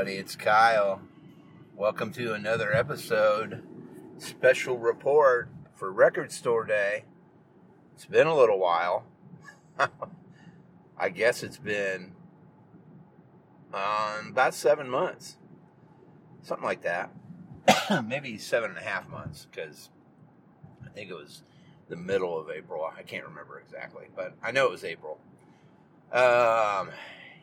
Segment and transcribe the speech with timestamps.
[0.00, 1.02] Everybody, it's Kyle.
[1.76, 3.62] Welcome to another episode,
[4.16, 7.04] special report for Record Store Day.
[7.94, 9.04] It's been a little while.
[10.96, 12.12] I guess it's been
[13.74, 15.36] um, about seven months,
[16.40, 17.10] something like that.
[18.06, 19.90] Maybe seven and a half months, because
[20.82, 21.42] I think it was
[21.90, 22.90] the middle of April.
[22.96, 25.18] I can't remember exactly, but I know it was April.
[26.10, 26.88] Um,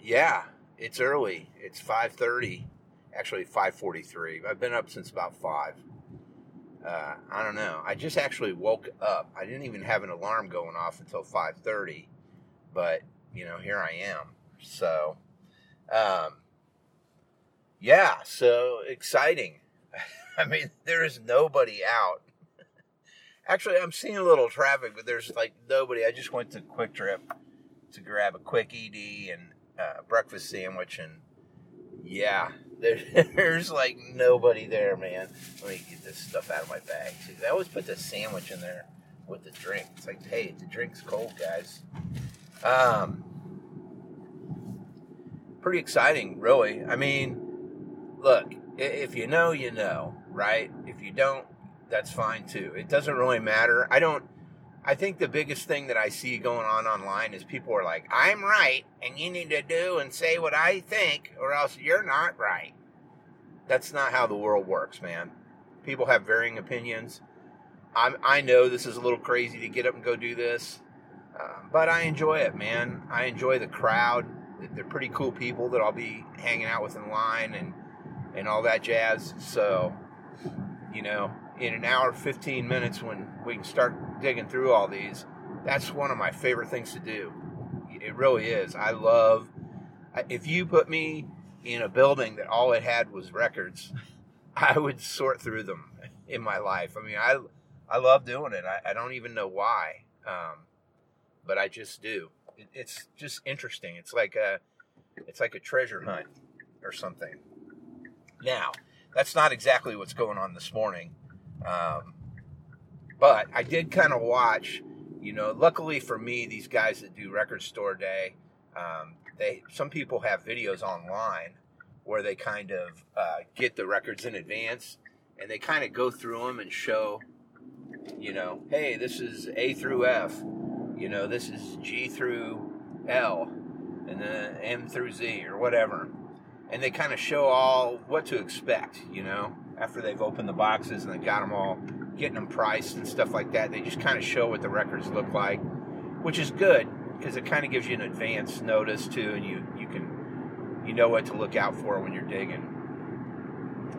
[0.02, 0.46] yeah,
[0.78, 1.50] it's early.
[1.60, 2.66] It's 5:30,
[3.14, 4.46] actually 5:43.
[4.46, 5.76] I've been up since about 5.
[6.86, 7.82] Uh, I don't know.
[7.86, 9.30] I just actually woke up.
[9.36, 12.08] I didn't even have an alarm going off until 5:30,
[12.74, 13.02] but
[13.34, 14.36] you know, here I am.
[14.62, 15.18] So,
[15.92, 16.38] um,
[17.80, 19.60] yeah, so exciting.
[20.38, 22.22] I mean, there is nobody out.
[23.48, 26.06] Actually, I'm seeing a little traffic, but there's like nobody.
[26.06, 27.20] I just went to QuikTrip
[27.94, 31.22] to grab a quick ED and uh, breakfast sandwich, and
[32.04, 33.00] yeah, there,
[33.36, 35.30] there's like nobody there, man.
[35.62, 37.14] Let me get this stuff out of my bag.
[37.26, 38.86] See, I always put the sandwich in there
[39.28, 39.88] with the drink.
[39.98, 41.82] It's like, hey, the drink's cold, guys.
[42.64, 43.24] Um,
[45.62, 46.84] pretty exciting, really.
[46.86, 47.40] I mean,
[48.20, 50.72] look, if you know, you know, right?
[50.86, 51.46] If you don't,
[51.90, 52.74] that's fine too.
[52.76, 53.88] It doesn't really matter.
[53.92, 54.24] I don't
[54.88, 58.08] I think the biggest thing that I see going on online is people are like,
[58.10, 62.04] I'm right, and you need to do and say what I think, or else you're
[62.04, 62.72] not right.
[63.68, 65.32] That's not how the world works, man.
[65.84, 67.20] People have varying opinions.
[67.98, 70.80] I'm, I know this is a little crazy to get up and go do this,
[71.38, 73.02] uh, but I enjoy it, man.
[73.12, 74.26] I enjoy the crowd.
[74.74, 77.74] They're pretty cool people that I'll be hanging out with in line and,
[78.38, 79.34] and all that jazz.
[79.38, 79.94] So,
[80.94, 85.26] you know, in an hour, 15 minutes when we can start digging through all these,
[85.66, 87.34] that's one of my favorite things to do.
[87.90, 88.76] It really is.
[88.76, 89.50] I love,
[90.30, 91.26] if you put me
[91.64, 93.92] in a building that all it had was records,
[94.56, 95.92] I would sort through them
[96.28, 96.96] in my life.
[96.98, 97.38] I mean, I,
[97.90, 98.64] I love doing it.
[98.66, 100.66] I, I don't even know why, um,
[101.46, 102.30] but I just do.
[102.58, 103.96] It, it's just interesting.
[103.96, 104.60] It's like a,
[105.28, 106.28] it's like a treasure hunt
[106.84, 107.36] or something.
[108.44, 108.72] Now,
[109.16, 111.16] that's not exactly what's going on this morning.
[111.66, 112.14] Um,
[113.20, 114.82] but I did kind of watch,
[115.22, 118.36] you know, luckily for me, these guys that do record store day,
[118.76, 121.54] um, they some people have videos online
[122.04, 124.98] where they kind of uh, get the records in advance
[125.40, 127.20] and they kind of go through them and show,
[128.18, 130.34] you know, hey, this is A through F,
[130.98, 132.74] you know, this is G through
[133.08, 133.52] L,
[134.08, 136.08] and then M through Z or whatever.
[136.70, 140.54] And they kind of show all what to expect, you know, after they've opened the
[140.54, 141.76] boxes and they got them all
[142.18, 143.72] getting them priced and stuff like that.
[143.72, 145.62] They just kind of show what the records look like,
[146.24, 149.66] which is good because it kind of gives you an advance notice too, and you
[149.78, 152.74] you can you know what to look out for when you're digging.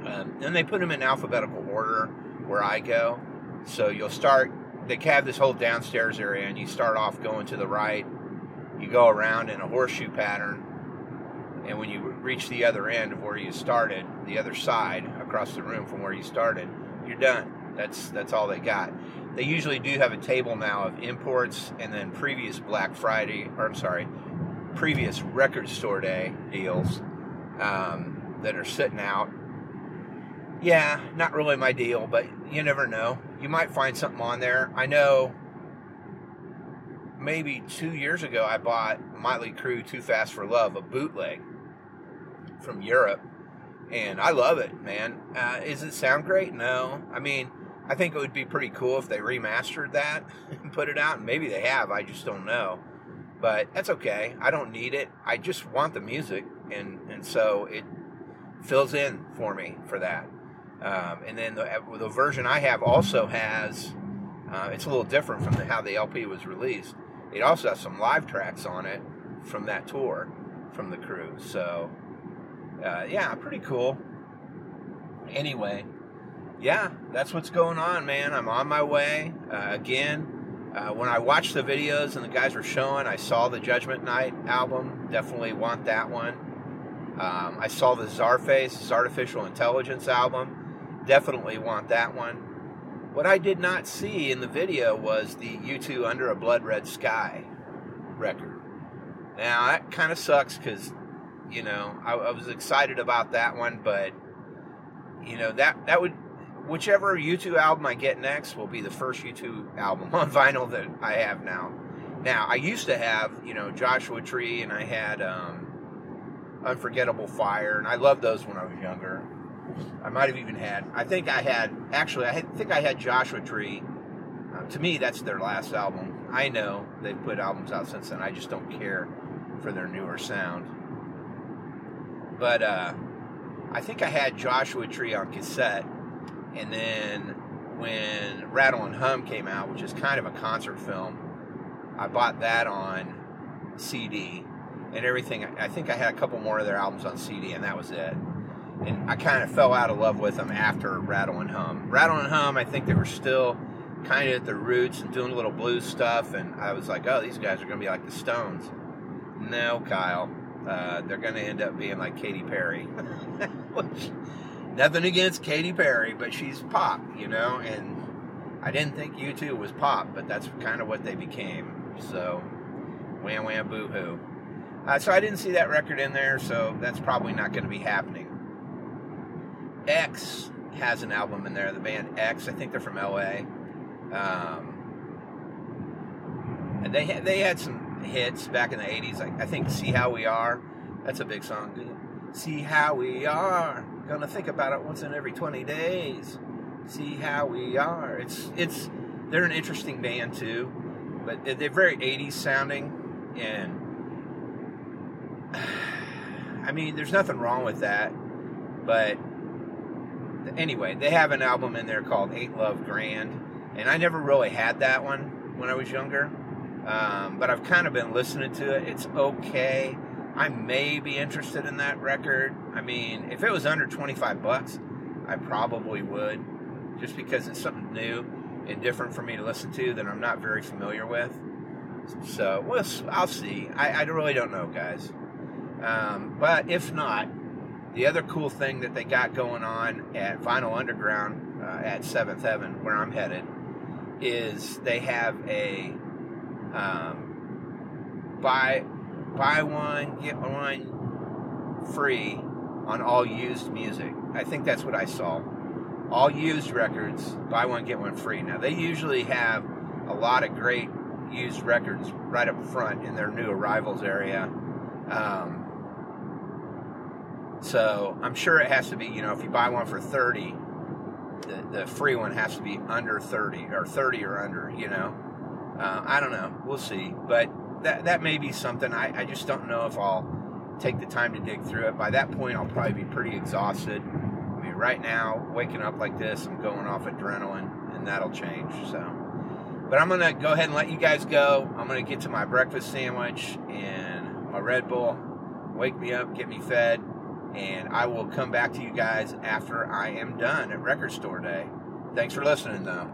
[0.05, 2.07] Um, and they put them in alphabetical order
[2.47, 3.21] where I go,
[3.67, 4.53] so you'll start.
[4.87, 8.07] They have this whole downstairs area, and you start off going to the right.
[8.81, 10.65] You go around in a horseshoe pattern,
[11.69, 15.55] and when you reach the other end of where you started, the other side across
[15.55, 16.69] the room from where you started,
[17.07, 18.93] you're done that's that's all they got.
[19.37, 23.67] They usually do have a table now of imports and then previous Black Friday, or
[23.67, 24.09] I'm sorry,
[24.75, 27.01] previous record store day deals
[27.61, 29.31] um, that are sitting out.
[30.61, 33.19] Yeah, not really my deal, but you never know.
[33.41, 34.73] You might find something on there.
[34.75, 35.33] I know
[37.21, 41.41] maybe two years ago I bought Motley Crue Too Fast for Love, a bootleg
[42.61, 43.21] from Europe,
[43.91, 45.21] and I love it, man.
[45.35, 46.53] Uh, it sound great?
[46.53, 47.03] No.
[47.13, 47.51] I mean,
[47.89, 51.19] I think it would be pretty cool if they remastered that and put it out.
[51.19, 52.79] And Maybe they have, I just don't know.
[53.41, 54.35] But that's okay.
[54.41, 55.09] I don't need it.
[55.25, 57.85] I just want the music, and and so it
[58.63, 60.29] fills in for me for that.
[60.83, 61.69] Um, and then the,
[61.99, 63.93] the, version I have also has
[64.51, 66.95] uh, it's a little different from the, how the LP was released.
[67.33, 69.03] It also has some live tracks on it
[69.45, 70.29] from that tour
[70.73, 71.35] from the crew.
[71.39, 71.91] So
[72.85, 73.99] uh, yeah, pretty cool.
[75.31, 75.85] Anyway,
[76.61, 78.33] yeah, that's what's going on, man.
[78.33, 79.33] I'm on my way.
[79.53, 83.49] Uh, again, uh, when I watched the videos and the guys were showing, I saw
[83.49, 85.09] the Judgment Night album.
[85.11, 86.35] Definitely want that one.
[87.19, 91.03] Um, I saw the Czarface, Artificial Intelligence album.
[91.07, 92.37] Definitely want that one.
[93.13, 96.87] What I did not see in the video was the U2 Under a Blood Red
[96.87, 97.45] Sky
[98.17, 98.61] record.
[99.37, 100.93] Now, that kind of sucks because,
[101.51, 104.13] you know, I, I was excited about that one, but,
[105.25, 106.13] you know, that, that would
[106.67, 110.87] whichever U2 album I get next will be the first U2 album on vinyl that
[111.01, 111.73] I have now.
[112.23, 117.79] Now, I used to have, you know, Joshua Tree and I had um, Unforgettable Fire,
[117.79, 119.23] and I loved those when I was younger.
[120.03, 120.85] I might have even had.
[120.95, 122.27] I think I had actually.
[122.27, 123.83] I had, think I had Joshua Tree.
[124.55, 126.27] Uh, to me, that's their last album.
[126.31, 128.21] I know they've put albums out since then.
[128.21, 129.09] I just don't care
[129.61, 130.67] for their newer sound.
[132.39, 132.95] But uh,
[133.73, 135.85] I think I had Joshua Tree on cassette,
[136.55, 137.35] and then
[137.79, 141.19] when Rattle and Hum came out, which is kind of a concert film,
[141.99, 143.15] I bought that on
[143.77, 144.45] CD
[144.93, 145.45] and everything.
[145.45, 147.91] I think I had a couple more of their albums on CD, and that was
[147.91, 148.15] it.
[148.87, 151.91] And I kind of fell out of love with them after Rattle and Hum.
[151.91, 153.57] Rattle and Hum, I think they were still
[154.05, 157.07] kind of at the roots and doing a little blues stuff, and I was like,
[157.07, 158.71] oh, these guys are going to be like the Stones.
[159.41, 160.31] No, Kyle.
[160.67, 162.83] Uh, they're going to end up being like Katy Perry.
[163.75, 164.11] Which,
[164.75, 167.97] nothing against Katy Perry, but she's pop, you know, and
[168.63, 171.95] I didn't think U2 was pop, but that's kind of what they became.
[172.11, 172.39] So,
[173.23, 174.19] wham wham boo hoo.
[174.87, 177.69] Uh, so I didn't see that record in there, so that's probably not going to
[177.69, 178.27] be happening.
[179.87, 182.49] X has an album in there, the band X.
[182.49, 183.41] I think they're from LA.
[184.13, 184.75] Um,
[186.85, 189.19] and they had, they had some hits back in the 80s.
[189.19, 190.61] Like, I think See How We Are.
[191.05, 192.31] That's a big song.
[192.33, 193.85] See How We Are.
[194.09, 196.39] Gonna think about it once in every 20 days.
[196.87, 198.19] See How We Are.
[198.19, 198.91] It's, it's,
[199.31, 200.73] they're an interesting band too,
[201.25, 203.35] but they're very 80s sounding.
[203.37, 203.89] And
[206.67, 208.13] I mean, there's nothing wrong with that,
[208.85, 209.19] but
[210.57, 213.41] anyway, they have an album in there called Ain't Love Grand,
[213.77, 216.31] and I never really had that one when I was younger,
[216.89, 218.89] um, but I've kind of been listening to it.
[218.89, 219.97] It's okay.
[220.35, 222.57] I may be interested in that record.
[222.75, 224.79] I mean, if it was under 25 bucks,
[225.27, 226.43] I probably would,
[226.99, 228.21] just because it's something new
[228.67, 231.31] and different for me to listen to that I'm not very familiar with.
[232.25, 233.69] So, well, I'll see.
[233.77, 235.13] I, I really don't know, guys.
[235.83, 237.29] Um, but if not,
[237.95, 242.43] the other cool thing that they got going on at Vinyl Underground uh, at Seventh
[242.43, 243.45] Heaven, where I'm headed,
[244.23, 245.93] is they have a
[246.75, 248.85] um, buy
[249.37, 252.41] buy one get one free
[252.87, 254.13] on all used music.
[254.35, 255.43] I think that's what I saw.
[256.11, 258.43] All used records, buy one get one free.
[258.43, 259.65] Now they usually have
[260.09, 260.89] a lot of great
[261.31, 264.45] used records right up front in their new arrivals area.
[265.11, 265.69] Um,
[267.61, 270.55] so I'm sure it has to be, you know, if you buy one for 30,
[271.43, 275.15] the, the free one has to be under 30 or 30 or under, you know.
[275.79, 276.53] Uh, I don't know.
[276.65, 277.15] We'll see.
[277.27, 277.51] But
[277.83, 278.93] that, that may be something.
[278.93, 281.99] I, I just don't know if I'll take the time to dig through it.
[281.99, 284.03] By that point, I'll probably be pretty exhausted.
[284.03, 288.73] I mean, right now, waking up like this, I'm going off adrenaline, and that'll change.
[288.91, 289.01] So,
[289.89, 291.69] but I'm gonna go ahead and let you guys go.
[291.77, 295.17] I'm gonna get to my breakfast sandwich and my Red Bull.
[295.75, 297.01] Wake me up, get me fed,
[297.55, 301.39] and I will come back to you guys after I am done at Record Store
[301.39, 301.67] Day.
[302.15, 303.13] Thanks for listening, though.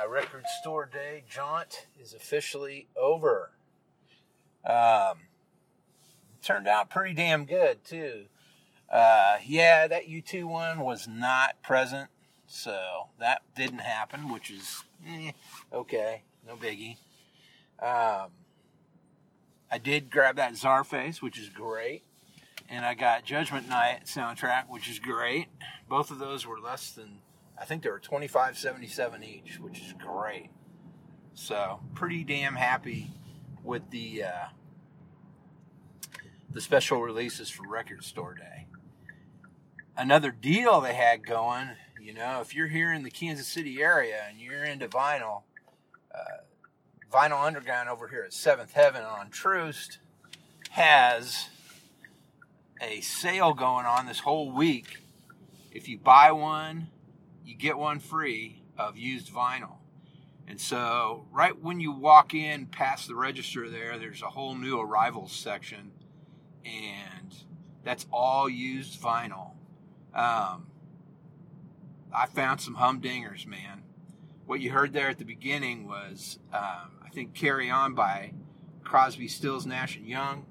[0.00, 3.50] My record store day jaunt is officially over.
[4.64, 5.18] Um,
[6.42, 8.24] turned out pretty damn good too.
[8.90, 12.08] Uh, yeah, that U2 one was not present,
[12.46, 15.32] so that didn't happen, which is eh,
[15.70, 16.96] okay, no biggie.
[17.78, 18.30] Um,
[19.70, 22.04] I did grab that Czarface, which is great,
[22.70, 25.48] and I got Judgment Night soundtrack, which is great.
[25.90, 27.18] Both of those were less than
[27.60, 30.50] I think they were 25.77 each, which is great.
[31.34, 33.10] So pretty damn happy
[33.62, 34.46] with the uh,
[36.50, 38.66] the special releases for Record Store Day.
[39.96, 44.22] Another deal they had going, you know, if you're here in the Kansas City area
[44.28, 45.42] and you're into vinyl,
[46.14, 46.42] uh,
[47.12, 49.98] Vinyl Underground over here at Seventh Heaven on Troost
[50.70, 51.48] has
[52.80, 54.98] a sale going on this whole week.
[55.72, 56.88] If you buy one,
[57.50, 59.78] you get one free of used vinyl.
[60.46, 64.80] And so, right when you walk in past the register there, there's a whole new
[64.80, 65.90] arrivals section,
[66.64, 67.34] and
[67.82, 69.52] that's all used vinyl.
[70.14, 70.66] Um,
[72.12, 73.82] I found some humdingers, man.
[74.46, 78.32] What you heard there at the beginning was, um, I think, Carry On by
[78.84, 80.46] Crosby, Stills, Nash and Young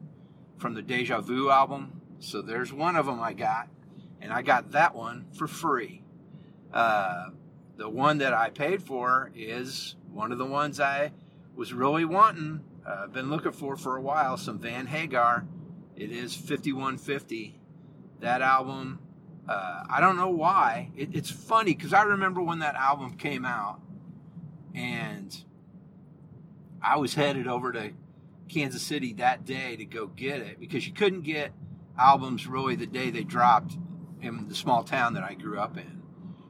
[0.58, 2.02] from the Deja Vu album.
[2.20, 3.70] So there's one of them I got,
[4.22, 6.04] and I got that one for free.
[6.74, 7.30] Uh,
[7.78, 11.12] the one that I paid for is one of the ones I
[11.56, 12.62] was really wanting.
[12.86, 14.38] Uh, been looking for for a while.
[14.38, 15.46] Some Van Hagar.
[15.96, 17.60] It is 5150.
[18.20, 19.00] That album.
[19.48, 20.92] Uh, I don't know why.
[20.96, 23.82] It, it's funny because I remember when that album came out,
[24.76, 25.44] and
[26.82, 27.92] I was headed over to
[28.48, 31.52] Kansas City that day to go get it because you couldn't get
[31.98, 33.78] albums really the day they dropped
[34.22, 35.99] in the small town that I grew up in.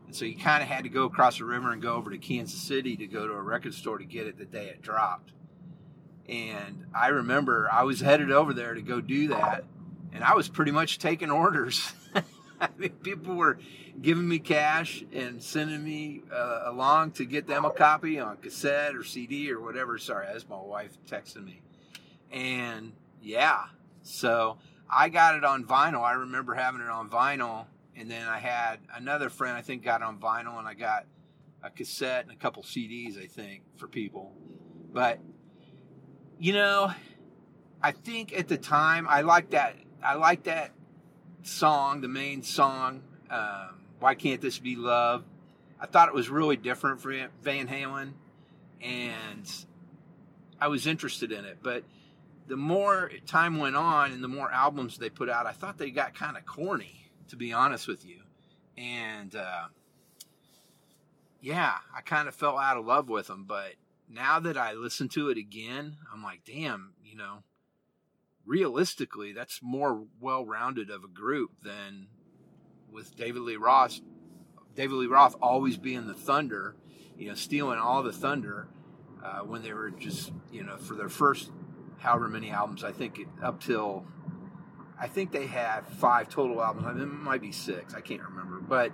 [0.10, 2.18] And so you kind of had to go across the river and go over to
[2.18, 5.34] Kansas City to go to a record store to get it the day it dropped.
[6.28, 9.66] And I remember I was headed over there to go do that,
[10.12, 11.94] and I was pretty much taking orders.
[12.60, 13.60] I mean, people were
[14.02, 18.96] giving me cash and sending me uh, along to get them a copy on cassette
[18.96, 20.00] or CD or whatever.
[20.00, 21.62] Sorry, that's my wife texting me.
[22.32, 23.66] And yeah,
[24.02, 24.58] so
[24.90, 26.02] I got it on vinyl.
[26.02, 27.68] I remember having it on vinyl,
[28.00, 31.06] and then I had another friend I think got on vinyl, and I got
[31.62, 34.34] a cassette and a couple CDs I think for people.
[34.94, 35.20] But
[36.40, 36.92] you know,
[37.84, 39.76] I think at the time I liked that.
[40.02, 40.72] I liked that
[41.44, 43.02] song, the main song.
[43.30, 45.26] Um, Why can't this be love?
[45.80, 48.14] I thought it was really different for Van Halen,
[48.82, 49.66] and
[50.60, 51.60] I was interested in it.
[51.62, 51.84] But
[52.48, 55.92] the more time went on and the more albums they put out, I thought they
[55.92, 58.22] got kind of corny, to be honest with you.
[58.78, 59.68] And uh,
[61.42, 63.46] yeah, I kind of fell out of love with them.
[63.48, 63.74] But
[64.10, 67.44] now that I listen to it again, I'm like, damn, you know,
[68.46, 72.08] realistically, that's more well rounded of a group than
[72.92, 74.00] with David Lee Roth.
[74.76, 76.76] David Lee Roth always being the thunder,
[77.18, 78.68] you know, stealing all the thunder
[79.24, 81.52] uh, when they were just, you know, for their first
[81.98, 82.84] however many albums.
[82.84, 84.06] I think up till
[85.00, 86.86] I think they had five total albums.
[86.88, 87.94] I mean, it might be six.
[87.94, 88.60] I can't remember.
[88.60, 88.92] But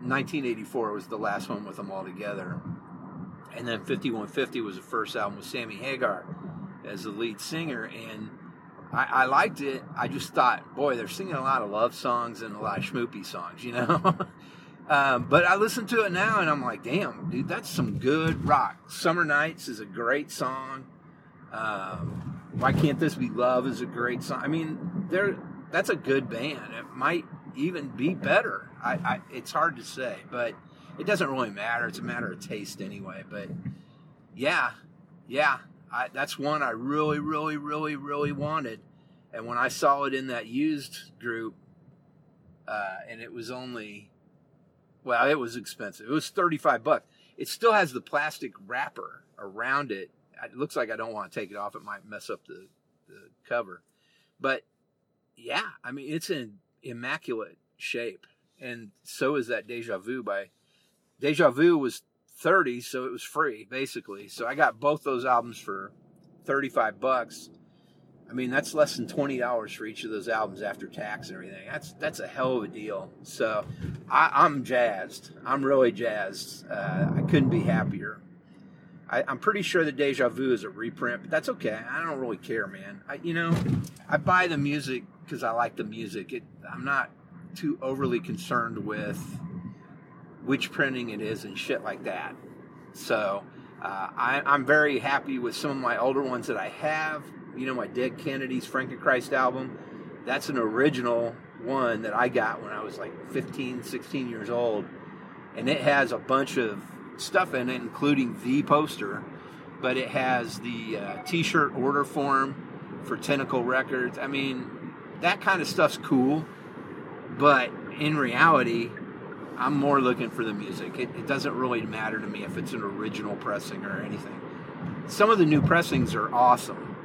[0.00, 2.60] 1984 was the last one with them all together.
[3.54, 6.24] And then 5150 was the first album with Sammy Hagar
[6.86, 7.84] as the lead singer.
[7.84, 8.30] And
[8.92, 9.82] I, I liked it.
[9.96, 12.84] I just thought, boy, they're singing a lot of love songs and a lot of
[12.84, 14.00] schmoopy songs, you know?
[14.88, 18.46] um, but I listen to it now and I'm like, damn, dude, that's some good
[18.46, 18.90] rock.
[18.90, 20.86] Summer Nights is a great song.
[21.52, 24.40] Um, Why Can't This Be Love is a great song.
[24.42, 25.01] I mean,
[25.70, 26.74] that's a good band.
[26.78, 27.24] It might
[27.56, 28.70] even be better.
[28.82, 30.54] I, I, it's hard to say, but
[30.98, 31.86] it doesn't really matter.
[31.86, 33.24] It's a matter of taste anyway.
[33.28, 33.48] But
[34.34, 34.72] yeah,
[35.28, 35.58] yeah,
[35.92, 38.80] I, that's one I really, really, really, really wanted.
[39.32, 41.54] And when I saw it in that used group,
[42.68, 44.10] uh, and it was only,
[45.04, 46.06] well, it was expensive.
[46.06, 47.06] It was 35 bucks.
[47.36, 50.10] It still has the plastic wrapper around it
[50.44, 51.74] it looks like I don't want to take it off.
[51.74, 52.66] It might mess up the,
[53.08, 53.82] the cover.
[54.40, 54.62] But
[55.36, 58.26] yeah, I mean, it's in immaculate shape.
[58.60, 60.50] And so is that Deja Vu by
[61.20, 62.02] Deja Vu was
[62.38, 64.28] 30, so it was free basically.
[64.28, 65.92] So I got both those albums for
[66.44, 67.50] 35 bucks.
[68.32, 71.36] I mean, that's less than twenty dollars for each of those albums after tax and
[71.36, 71.66] everything.
[71.70, 73.10] That's that's a hell of a deal.
[73.24, 73.66] So
[74.08, 75.32] I, am jazzed.
[75.44, 76.64] I'm really jazzed.
[76.70, 78.22] Uh, I couldn't be happier.
[79.12, 81.78] I, am pretty sure the Deja Vu is a reprint, but that's okay.
[81.88, 83.02] I don't really care, man.
[83.06, 83.54] I, you know,
[84.08, 86.32] I buy the music because I like the music.
[86.32, 86.42] It,
[86.72, 87.10] I'm not
[87.54, 89.18] too overly concerned with
[90.46, 92.34] which printing it is and shit like that.
[92.94, 93.44] So
[93.82, 97.22] uh, I, I'm very happy with some of my older ones that I have.
[97.54, 99.78] You know, my Dead Kennedys Frankenchrist album.
[100.24, 104.86] That's an original one that I got when I was like 15, 16 years old.
[105.54, 106.82] And it has a bunch of
[107.16, 109.22] stuff in it, including the poster.
[109.80, 114.18] But it has the uh, T-shirt order form for Tentacle Records.
[114.18, 116.44] I mean, that kind of stuff's cool,
[117.38, 118.90] but in reality,
[119.56, 120.98] I'm more looking for the music.
[120.98, 124.40] It, it, doesn't really matter to me if it's an original pressing or anything.
[125.06, 126.96] Some of the new pressings are awesome.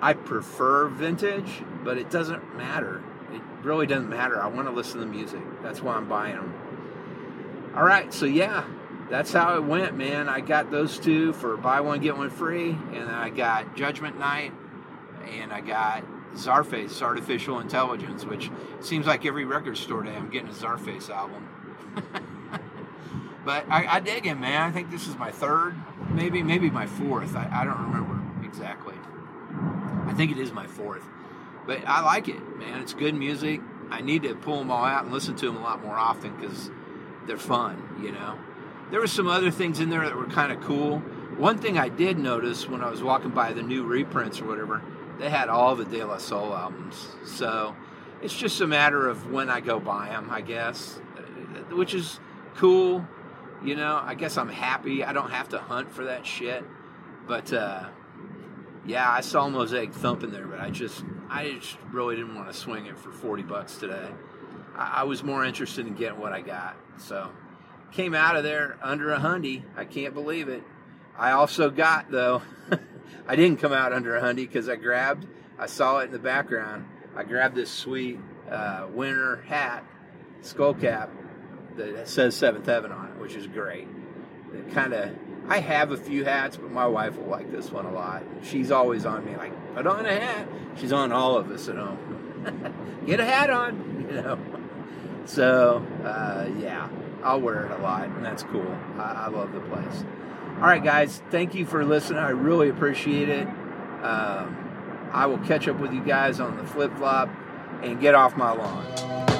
[0.00, 3.02] I prefer vintage, but it doesn't matter.
[3.32, 4.40] It really doesn't matter.
[4.40, 5.40] I want to listen to the music.
[5.62, 7.72] That's why I'm buying them.
[7.74, 8.64] All right, so yeah,
[9.10, 10.28] that's how it went, man.
[10.28, 14.18] I got those two for buy one get one free, and then I got Judgment
[14.18, 14.52] Night,
[15.40, 18.50] and I got Czarface Artificial Intelligence, which
[18.80, 21.48] seems like every record store day I'm getting a Czarface album.
[23.44, 24.62] but I, I, dig him, man.
[24.62, 25.74] I think this is my third,
[26.10, 27.34] maybe maybe my fourth.
[27.34, 28.94] I, I don't remember exactly.
[30.06, 31.04] I think it is my fourth,
[31.66, 32.82] but I like it, man.
[32.82, 33.60] It's good music.
[33.90, 36.36] I need to pull them all out and listen to them a lot more often
[36.36, 36.70] because
[37.26, 38.38] they're fun, you know
[38.90, 40.98] there were some other things in there that were kind of cool.
[41.36, 44.82] One thing I did notice when I was walking by the new reprints or whatever,
[45.18, 47.08] they had all the De La Soul albums.
[47.24, 47.76] So
[48.22, 51.00] it's just a matter of when I go buy them, I guess,
[51.70, 52.18] which is
[52.56, 53.06] cool.
[53.62, 55.04] You know, I guess I'm happy.
[55.04, 56.64] I don't have to hunt for that shit.
[57.26, 57.88] But uh,
[58.86, 62.54] yeah, I saw Mosaic thumping there, but I just I just really didn't want to
[62.54, 64.08] swing it for 40 bucks today.
[64.76, 66.76] I, I was more interested in getting what I got.
[66.96, 67.30] So
[67.92, 69.62] came out of there under a hundy.
[69.76, 70.62] I can't believe it.
[71.16, 72.42] I also got though.
[73.26, 75.26] I didn't come out under a hundy because I grabbed.
[75.58, 76.86] I saw it in the background.
[77.16, 78.18] I grabbed this sweet
[78.50, 79.84] uh, winter hat,
[80.42, 81.10] skull cap
[81.76, 83.88] that says Seventh Heaven on it, which is great.
[84.52, 85.10] It kind of.
[85.48, 88.22] I have a few hats, but my wife will like this one a lot.
[88.42, 90.46] She's always on me, like, put on a hat.
[90.76, 91.98] She's on all of us at home.
[93.06, 94.38] Get a hat on, you know.
[95.24, 96.88] So, uh, yeah,
[97.22, 98.76] I'll wear it a lot, and that's cool.
[98.96, 100.04] I, I, love the place.
[100.56, 102.18] All right, guys, thank you for listening.
[102.18, 103.46] I really appreciate it.
[104.02, 107.28] Um, I will catch up with you guys on the flip flop
[107.82, 109.37] and get off my lawn.